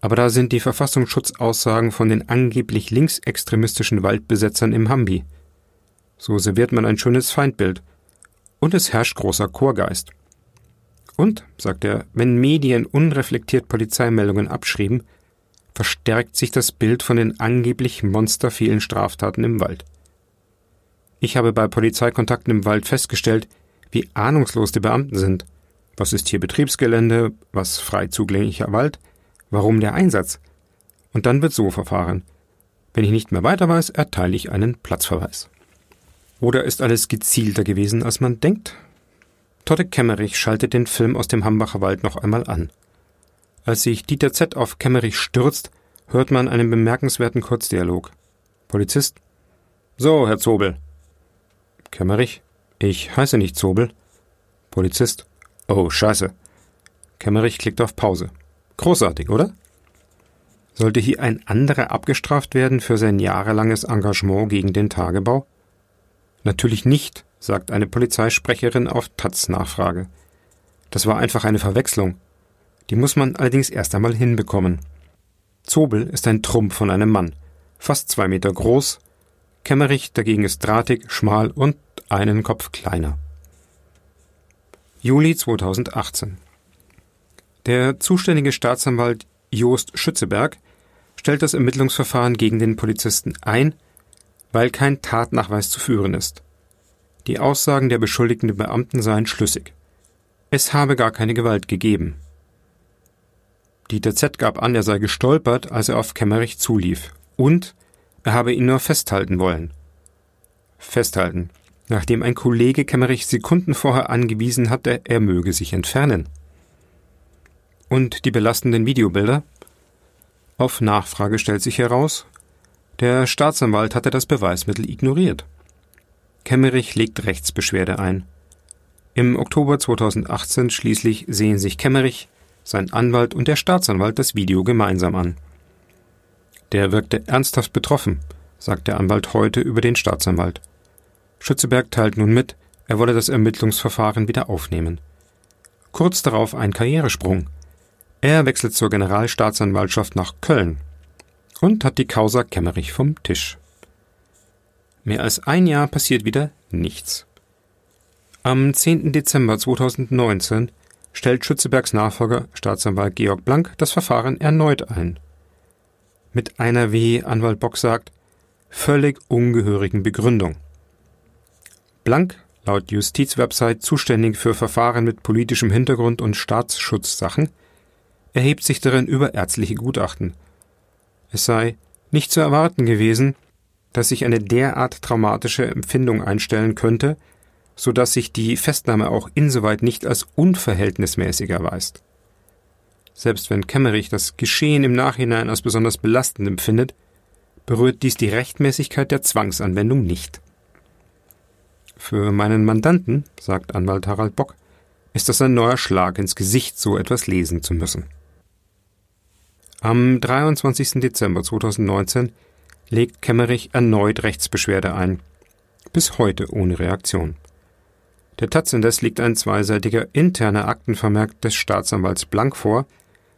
aber 0.00 0.14
da 0.14 0.28
sind 0.28 0.52
die 0.52 0.60
Verfassungsschutzaussagen 0.60 1.90
von 1.90 2.08
den 2.10 2.28
angeblich 2.28 2.90
linksextremistischen 2.90 4.02
Waldbesetzern 4.02 4.72
im 4.72 4.88
Hambi. 4.88 5.24
So 6.18 6.38
serviert 6.38 6.72
man 6.72 6.84
ein 6.84 6.98
schönes 6.98 7.30
Feindbild. 7.30 7.82
Und 8.58 8.74
es 8.74 8.92
herrscht 8.92 9.16
großer 9.16 9.48
Chorgeist. 9.48 10.10
Und, 11.16 11.44
sagt 11.58 11.84
er, 11.84 12.04
wenn 12.12 12.36
Medien 12.36 12.84
unreflektiert 12.86 13.68
Polizeimeldungen 13.68 14.48
abschrieben, 14.48 15.02
verstärkt 15.76 16.34
sich 16.34 16.50
das 16.50 16.72
Bild 16.72 17.04
von 17.04 17.18
den 17.18 17.38
angeblich 17.38 18.02
monstervielen 18.02 18.80
Straftaten 18.80 19.44
im 19.44 19.60
Wald. 19.60 19.84
Ich 21.20 21.36
habe 21.36 21.52
bei 21.52 21.68
Polizeikontakten 21.68 22.50
im 22.50 22.64
Wald 22.64 22.88
festgestellt, 22.88 23.46
wie 23.92 24.08
ahnungslos 24.14 24.72
die 24.72 24.80
Beamten 24.80 25.16
sind. 25.16 25.46
Was 25.96 26.12
ist 26.12 26.28
hier 26.28 26.40
Betriebsgelände, 26.40 27.32
was 27.52 27.78
frei 27.78 28.08
zugänglicher 28.08 28.72
Wald, 28.72 28.98
Warum 29.50 29.80
der 29.80 29.94
Einsatz? 29.94 30.40
Und 31.12 31.26
dann 31.26 31.40
wird 31.40 31.52
so 31.52 31.70
verfahren. 31.70 32.22
Wenn 32.94 33.04
ich 33.04 33.10
nicht 33.10 33.32
mehr 33.32 33.42
weiter 33.42 33.68
weiß, 33.68 33.90
erteile 33.90 34.34
ich 34.34 34.50
einen 34.50 34.74
Platzverweis. 34.74 35.48
Oder 36.40 36.64
ist 36.64 36.82
alles 36.82 37.08
gezielter 37.08 37.64
gewesen, 37.64 38.02
als 38.02 38.20
man 38.20 38.40
denkt? 38.40 38.74
Totte 39.64 39.84
Kemmerich 39.84 40.36
schaltet 40.36 40.72
den 40.72 40.86
Film 40.86 41.16
aus 41.16 41.28
dem 41.28 41.44
Hambacher 41.44 41.80
Wald 41.80 42.02
noch 42.02 42.16
einmal 42.16 42.44
an. 42.44 42.70
Als 43.66 43.82
sich 43.82 44.04
Dieter 44.06 44.32
Z. 44.32 44.56
auf 44.56 44.78
Kemmerich 44.78 45.18
stürzt, 45.18 45.72
hört 46.06 46.30
man 46.30 46.46
einen 46.46 46.70
bemerkenswerten 46.70 47.42
Kurzdialog. 47.42 48.12
Polizist. 48.68 49.16
So, 49.96 50.28
Herr 50.28 50.38
Zobel. 50.38 50.76
Kemmerich. 51.90 52.42
Ich 52.78 53.16
heiße 53.16 53.36
nicht 53.38 53.56
Zobel. 53.56 53.90
Polizist. 54.70 55.26
Oh, 55.66 55.90
scheiße. 55.90 56.32
Kemmerich 57.18 57.58
klickt 57.58 57.80
auf 57.80 57.96
Pause. 57.96 58.30
Großartig, 58.76 59.30
oder? 59.30 59.52
Sollte 60.74 61.00
hier 61.00 61.20
ein 61.20 61.42
anderer 61.46 61.90
abgestraft 61.90 62.54
werden 62.54 62.78
für 62.80 62.98
sein 62.98 63.18
jahrelanges 63.18 63.82
Engagement 63.82 64.48
gegen 64.48 64.74
den 64.74 64.90
Tagebau? 64.90 65.44
Natürlich 66.44 66.84
nicht, 66.84 67.24
sagt 67.40 67.72
eine 67.72 67.88
Polizeisprecherin 67.88 68.86
auf 68.86 69.08
Taz 69.16 69.48
Nachfrage. 69.48 70.06
Das 70.90 71.06
war 71.06 71.16
einfach 71.16 71.44
eine 71.44 71.58
Verwechslung. 71.58 72.20
Die 72.90 72.96
muss 72.96 73.16
man 73.16 73.36
allerdings 73.36 73.70
erst 73.70 73.94
einmal 73.94 74.14
hinbekommen. 74.14 74.80
Zobel 75.62 76.02
ist 76.04 76.26
ein 76.28 76.42
Trumpf 76.42 76.74
von 76.74 76.90
einem 76.90 77.10
Mann, 77.10 77.34
fast 77.78 78.08
zwei 78.10 78.28
Meter 78.28 78.52
groß, 78.52 79.00
Kämmerich 79.64 80.12
dagegen 80.12 80.44
ist 80.44 80.60
drahtig, 80.60 81.10
schmal 81.10 81.50
und 81.50 81.76
einen 82.08 82.44
Kopf 82.44 82.70
kleiner. 82.70 83.18
Juli 85.00 85.34
2018 85.34 86.38
der 87.66 87.98
zuständige 87.98 88.52
Staatsanwalt 88.52 89.26
Jost 89.50 89.98
Schützeberg 89.98 90.56
stellt 91.16 91.42
das 91.42 91.52
Ermittlungsverfahren 91.52 92.34
gegen 92.34 92.60
den 92.60 92.76
Polizisten 92.76 93.34
ein, 93.42 93.74
weil 94.52 94.70
kein 94.70 95.02
Tatnachweis 95.02 95.68
zu 95.68 95.80
führen 95.80 96.14
ist. 96.14 96.44
Die 97.26 97.40
Aussagen 97.40 97.88
der 97.88 97.98
beschuldigten 97.98 98.56
Beamten 98.56 99.02
seien 99.02 99.26
schlüssig. 99.26 99.72
Es 100.50 100.72
habe 100.72 100.94
gar 100.94 101.10
keine 101.10 101.34
Gewalt 101.34 101.66
gegeben. 101.66 102.14
Dieter 103.90 104.14
Z. 104.14 104.38
gab 104.38 104.62
an, 104.62 104.74
er 104.74 104.82
sei 104.82 104.98
gestolpert, 104.98 105.70
als 105.70 105.88
er 105.88 105.98
auf 105.98 106.14
Kemmerich 106.14 106.58
zulief. 106.58 107.12
Und 107.36 107.74
er 108.24 108.32
habe 108.32 108.52
ihn 108.52 108.66
nur 108.66 108.80
festhalten 108.80 109.38
wollen. 109.38 109.70
Festhalten, 110.78 111.50
nachdem 111.88 112.22
ein 112.22 112.34
Kollege 112.34 112.84
Kemmerich 112.84 113.26
Sekunden 113.26 113.74
vorher 113.74 114.10
angewiesen 114.10 114.70
hatte, 114.70 115.00
er 115.04 115.20
möge 115.20 115.52
sich 115.52 115.72
entfernen. 115.72 116.28
Und 117.88 118.24
die 118.24 118.30
belastenden 118.30 118.86
Videobilder? 118.86 119.44
Auf 120.58 120.80
Nachfrage 120.80 121.38
stellt 121.38 121.62
sich 121.62 121.78
heraus, 121.78 122.26
der 123.00 123.26
Staatsanwalt 123.26 123.94
hatte 123.94 124.10
das 124.10 124.26
Beweismittel 124.26 124.88
ignoriert. 124.88 125.44
Kemmerich 126.44 126.94
legt 126.94 127.26
Rechtsbeschwerde 127.26 127.98
ein. 127.98 128.24
Im 129.14 129.36
Oktober 129.36 129.78
2018 129.78 130.70
schließlich 130.70 131.26
sehen 131.28 131.58
sich 131.58 131.78
Kemmerich, 131.78 132.28
sein 132.66 132.92
Anwalt 132.92 133.32
und 133.32 133.46
der 133.46 133.56
Staatsanwalt 133.56 134.18
das 134.18 134.34
Video 134.34 134.64
gemeinsam 134.64 135.14
an. 135.14 135.36
Der 136.72 136.90
wirkte 136.90 137.22
ernsthaft 137.26 137.72
betroffen, 137.72 138.18
sagt 138.58 138.88
der 138.88 138.98
Anwalt 138.98 139.32
heute 139.34 139.60
über 139.60 139.80
den 139.80 139.94
Staatsanwalt. 139.94 140.60
Schützeberg 141.38 141.90
teilt 141.92 142.16
nun 142.16 142.34
mit, 142.34 142.56
er 142.88 142.98
wolle 142.98 143.14
das 143.14 143.28
Ermittlungsverfahren 143.28 144.26
wieder 144.26 144.50
aufnehmen. 144.50 145.00
Kurz 145.92 146.22
darauf 146.22 146.56
ein 146.56 146.72
Karrieresprung. 146.72 147.46
Er 148.20 148.46
wechselt 148.46 148.74
zur 148.74 148.90
Generalstaatsanwaltschaft 148.90 150.16
nach 150.16 150.34
Köln 150.40 150.78
und 151.60 151.84
hat 151.84 151.98
die 151.98 152.06
Causa 152.06 152.42
Kemmerich 152.42 152.92
vom 152.92 153.22
Tisch. 153.22 153.58
Mehr 155.04 155.22
als 155.22 155.38
ein 155.46 155.68
Jahr 155.68 155.86
passiert 155.86 156.24
wieder 156.24 156.50
nichts. 156.70 157.26
Am 158.42 158.74
10. 158.74 159.12
Dezember 159.12 159.56
2019 159.56 160.72
stellt 161.16 161.46
Schützebergs 161.46 161.94
Nachfolger 161.94 162.46
Staatsanwalt 162.52 163.16
Georg 163.16 163.42
Blank 163.44 163.72
das 163.78 163.90
Verfahren 163.90 164.38
erneut 164.38 164.90
ein. 164.90 165.18
Mit 166.34 166.60
einer, 166.60 166.92
wie 166.92 167.24
Anwalt 167.24 167.58
Bock 167.58 167.78
sagt, 167.78 168.12
völlig 168.68 169.18
ungehörigen 169.28 170.02
Begründung. 170.02 170.56
Blank, 172.04 172.36
laut 172.66 172.90
Justizwebsite 172.92 173.78
zuständig 173.78 174.36
für 174.36 174.52
Verfahren 174.52 175.04
mit 175.04 175.22
politischem 175.22 175.70
Hintergrund 175.70 176.20
und 176.20 176.36
Staatsschutzsachen, 176.36 177.48
erhebt 178.34 178.62
sich 178.62 178.82
darin 178.82 179.06
über 179.06 179.32
ärztliche 179.32 179.74
Gutachten. 179.74 180.34
Es 181.32 181.46
sei 181.46 181.76
nicht 182.10 182.30
zu 182.30 182.40
erwarten 182.40 182.84
gewesen, 182.84 183.34
dass 183.94 184.10
sich 184.10 184.26
eine 184.26 184.38
derart 184.38 185.00
traumatische 185.00 185.66
Empfindung 185.66 186.22
einstellen 186.22 186.74
könnte, 186.74 187.16
so 187.76 187.92
dass 187.92 188.14
sich 188.14 188.32
die 188.32 188.56
Festnahme 188.56 189.10
auch 189.10 189.28
insoweit 189.34 189.82
nicht 189.82 190.06
als 190.06 190.26
unverhältnismäßig 190.34 191.50
erweist. 191.50 192.02
Selbst 193.14 193.50
wenn 193.50 193.66
Kemmerich 193.66 194.08
das 194.08 194.36
Geschehen 194.36 194.82
im 194.82 194.92
Nachhinein 194.92 195.48
als 195.48 195.62
besonders 195.62 195.98
belastend 195.98 196.48
empfindet, 196.48 196.94
berührt 197.66 198.02
dies 198.02 198.16
die 198.16 198.28
Rechtmäßigkeit 198.28 199.10
der 199.10 199.22
Zwangsanwendung 199.22 200.02
nicht. 200.02 200.40
Für 201.96 202.32
meinen 202.32 202.64
Mandanten, 202.64 203.24
sagt 203.40 203.74
Anwalt 203.74 204.06
Harald 204.06 204.36
Bock, 204.36 204.54
ist 205.14 205.28
das 205.28 205.40
ein 205.40 205.54
neuer 205.54 205.78
Schlag 205.78 206.18
ins 206.18 206.34
Gesicht, 206.34 206.78
so 206.78 206.98
etwas 206.98 207.26
lesen 207.26 207.62
zu 207.62 207.74
müssen. 207.74 208.04
Am 209.80 210.20
23. 210.20 211.00
Dezember 211.00 211.42
2019 211.42 212.32
legt 212.88 213.22
Kemmerich 213.22 213.70
erneut 213.72 214.22
Rechtsbeschwerde 214.22 214.94
ein, 214.94 215.20
bis 215.92 216.18
heute 216.18 216.52
ohne 216.52 216.78
Reaktion. 216.78 217.36
Der 218.38 218.50
Taz 218.50 218.72
indes 218.72 219.00
liegt 219.00 219.18
ein 219.20 219.34
zweiseitiger 219.34 220.08
interner 220.12 220.68
Aktenvermerk 220.68 221.40
des 221.40 221.54
Staatsanwalts 221.54 222.26
Blank 222.26 222.56
vor, 222.56 222.86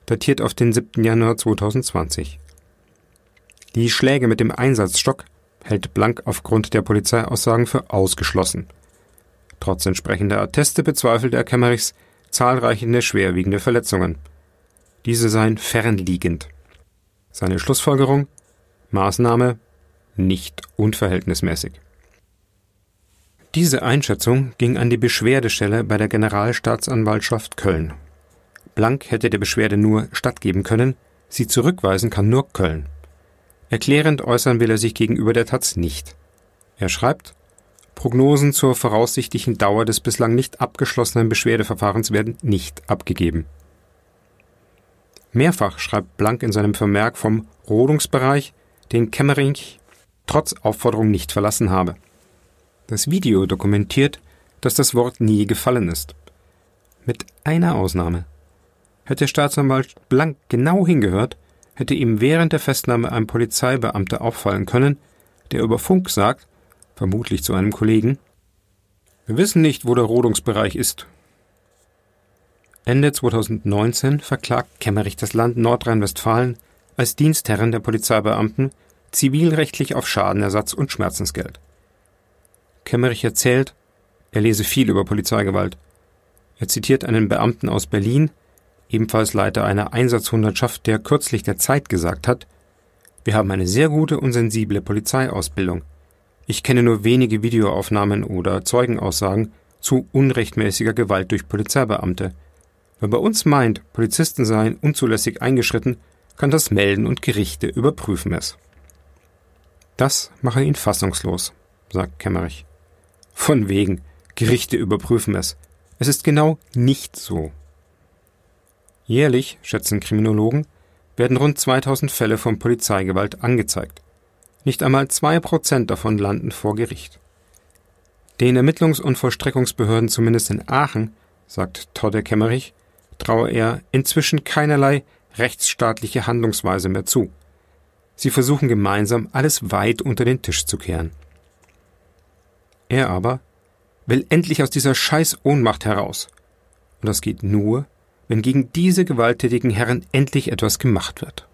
datiert 0.06 0.40
auf 0.40 0.54
den 0.54 0.72
7. 0.72 1.04
Januar 1.04 1.36
2020. 1.36 2.40
Die 3.74 3.90
Schläge 3.90 4.26
mit 4.26 4.40
dem 4.40 4.50
Einsatzstock 4.50 5.24
hält 5.62 5.94
Blank 5.94 6.22
aufgrund 6.24 6.74
der 6.74 6.82
Polizeiaussagen 6.82 7.66
für 7.66 7.90
ausgeschlossen. 7.90 8.66
Trotz 9.60 9.86
entsprechender 9.86 10.40
Atteste 10.40 10.82
bezweifelt 10.82 11.34
er 11.34 11.44
Kemmerichs 11.44 11.94
zahlreiche 12.30 13.02
schwerwiegende 13.02 13.60
Verletzungen. 13.60 14.18
Diese 15.04 15.28
seien 15.28 15.58
fernliegend. 15.58 16.48
Seine 17.30 17.58
Schlussfolgerung 17.58 18.26
Maßnahme 18.90 19.58
nicht 20.16 20.62
unverhältnismäßig. 20.76 21.72
Diese 23.58 23.82
Einschätzung 23.82 24.52
ging 24.58 24.78
an 24.78 24.88
die 24.88 24.96
Beschwerdestelle 24.96 25.82
bei 25.82 25.96
der 25.96 26.06
Generalstaatsanwaltschaft 26.06 27.56
Köln. 27.56 27.92
Blank 28.76 29.10
hätte 29.10 29.30
der 29.30 29.38
Beschwerde 29.38 29.76
nur 29.76 30.06
stattgeben 30.12 30.62
können, 30.62 30.94
sie 31.28 31.48
zurückweisen 31.48 32.08
kann 32.08 32.28
nur 32.28 32.48
Köln. 32.52 32.86
Erklärend 33.68 34.22
äußern 34.22 34.60
will 34.60 34.70
er 34.70 34.78
sich 34.78 34.94
gegenüber 34.94 35.32
der 35.32 35.44
Taz 35.44 35.74
nicht. 35.74 36.14
Er 36.76 36.88
schreibt, 36.88 37.34
Prognosen 37.96 38.52
zur 38.52 38.76
voraussichtlichen 38.76 39.58
Dauer 39.58 39.84
des 39.84 39.98
bislang 39.98 40.36
nicht 40.36 40.60
abgeschlossenen 40.60 41.28
Beschwerdeverfahrens 41.28 42.12
werden 42.12 42.38
nicht 42.42 42.88
abgegeben. 42.88 43.44
Mehrfach 45.32 45.80
schreibt 45.80 46.16
Blank 46.16 46.44
in 46.44 46.52
seinem 46.52 46.74
Vermerk 46.74 47.18
vom 47.18 47.48
Rodungsbereich, 47.68 48.52
den 48.92 49.10
Kemmerich 49.10 49.80
trotz 50.28 50.54
Aufforderung 50.62 51.10
nicht 51.10 51.32
verlassen 51.32 51.70
habe. 51.70 51.96
Das 52.88 53.11
Video 53.11 53.45
dokumentiert, 53.45 54.18
dass 54.62 54.73
das 54.73 54.95
Wort 54.95 55.21
nie 55.21 55.47
gefallen 55.47 55.88
ist. 55.88 56.14
Mit 57.04 57.26
einer 57.45 57.75
Ausnahme. 57.75 58.25
Hätte 59.04 59.28
Staatsanwalt 59.28 59.95
Blank 60.09 60.38
genau 60.49 60.87
hingehört, 60.87 61.37
hätte 61.75 61.92
ihm 61.92 62.23
während 62.23 62.54
der 62.54 62.61
Festnahme 62.61 63.12
ein 63.12 63.26
Polizeibeamter 63.26 64.23
auffallen 64.23 64.64
können, 64.64 64.97
der 65.52 65.61
über 65.61 65.78
Funk 65.78 66.09
sagt, 66.09 66.47
vermutlich 66.97 67.45
zu 67.45 67.52
einem 67.52 67.73
Kollegen, 67.73 68.18
wir 69.26 69.37
wissen 69.37 69.61
nicht, 69.61 69.85
wo 69.85 69.95
der 69.95 70.04
Rodungsbereich 70.04 70.75
ist. 70.75 71.07
Ende 72.87 73.12
2019 73.12 74.21
verklagt 74.21 74.80
Kemmerich 74.80 75.16
das 75.16 75.35
Land 75.35 75.59
Nordrhein-Westfalen 75.59 76.57
als 76.97 77.16
Dienstherren 77.16 77.70
der 77.70 77.81
Polizeibeamten 77.81 78.70
zivilrechtlich 79.11 79.94
auf 79.94 80.09
Schadenersatz 80.09 80.72
und 80.72 80.90
Schmerzensgeld. 80.90 81.61
Kemmerich 82.88 83.22
erzählt, 83.22 83.74
er 84.33 84.40
lese 84.40 84.64
viel 84.64 84.88
über 84.88 85.05
Polizeigewalt. 85.05 85.77
Er 86.59 86.68
zitiert 86.68 87.05
einen 87.05 87.29
Beamten 87.29 87.68
aus 87.68 87.87
Berlin, 87.87 88.31
ebenfalls 88.88 89.35
Leiter 89.35 89.62
einer 89.64 89.92
Einsatzhundertschaft, 89.92 90.87
der 90.87 90.98
kürzlich 90.98 91.42
der 91.42 91.59
Zeit 91.59 91.90
gesagt 91.90 92.27
hat, 92.27 92.46
wir 93.24 93.35
haben 93.35 93.51
eine 93.51 93.66
sehr 93.66 93.90
gute 93.90 94.18
und 94.18 94.33
sensible 94.33 94.81
Polizeiausbildung. 94.81 95.83
Ich 96.46 96.62
kenne 96.62 96.83
nur 96.83 97.05
wenige 97.05 97.42
Videoaufnahmen 97.42 98.24
oder 98.24 98.64
Zeugenaussagen 98.64 99.53
zu 99.81 100.09
unrechtmäßiger 100.12 100.94
Gewalt 100.94 101.31
durch 101.31 101.46
Polizeibeamte. 101.46 102.33
Wer 103.01 103.09
bei 103.11 103.18
uns 103.18 103.44
meint, 103.44 103.83
Polizisten 103.92 104.46
seien 104.46 104.77
unzulässig 104.77 105.42
eingeschritten, 105.42 105.98
kann 106.38 106.51
das 106.51 106.70
melden 106.70 107.07
und 107.07 107.20
Gerichte 107.20 107.66
überprüfen 107.66 108.33
es. 108.33 108.57
Das 109.98 110.31
mache 110.40 110.62
ihn 110.62 110.74
fassungslos, 110.74 111.53
sagt 111.92 112.18
Kemmerich. 112.18 112.64
Von 113.38 113.70
wegen, 113.70 114.03
Gerichte 114.35 114.77
überprüfen 114.77 115.35
es. 115.35 115.57
Es 115.98 116.07
ist 116.07 116.22
genau 116.22 116.59
nicht 116.74 117.16
so. 117.16 117.51
Jährlich, 119.07 119.59
schätzen 119.62 120.01
Kriminologen, 120.01 120.66
werden 121.16 121.38
rund 121.38 121.59
2000 121.59 122.12
Fälle 122.12 122.37
von 122.37 122.59
Polizeigewalt 122.59 123.42
angezeigt. 123.42 124.03
Nicht 124.64 124.83
einmal 124.83 125.09
zwei 125.09 125.40
Prozent 125.40 125.90
davon 125.90 126.18
landen 126.18 126.51
vor 126.51 126.74
Gericht. 126.74 127.20
Den 128.38 128.59
Ermittlungs- 128.59 129.01
und 129.01 129.16
Vollstreckungsbehörden 129.16 130.11
zumindest 130.11 130.51
in 130.51 130.68
Aachen, 130.68 131.14
sagt 131.46 131.88
Todde 131.94 132.22
Kemmerich, 132.22 132.74
traue 133.16 133.51
er 133.51 133.81
inzwischen 133.92 134.44
keinerlei 134.44 135.05
rechtsstaatliche 135.37 136.27
Handlungsweise 136.27 136.90
mehr 136.90 137.07
zu. 137.07 137.31
Sie 138.14 138.31
versuchen 138.31 138.68
gemeinsam 138.68 139.29
alles 139.33 139.70
weit 139.70 140.03
unter 140.03 140.27
den 140.27 140.42
Tisch 140.42 140.66
zu 140.66 140.77
kehren. 140.77 141.12
Er 142.88 143.11
aber 143.11 143.40
will 144.07 144.27
endlich 144.29 144.62
aus 144.62 144.70
dieser 144.70 144.94
scheiß 144.94 145.38
Ohnmacht 145.42 145.85
heraus. 145.85 146.29
Und 147.01 147.09
das 147.09 147.20
geht 147.20 147.42
nur, 147.42 147.87
wenn 148.29 148.42
gegen 148.42 148.72
diese 148.72 149.05
gewalttätigen 149.05 149.70
Herren 149.70 150.05
endlich 150.12 150.53
etwas 150.53 150.79
gemacht 150.79 151.22
wird. 151.22 151.47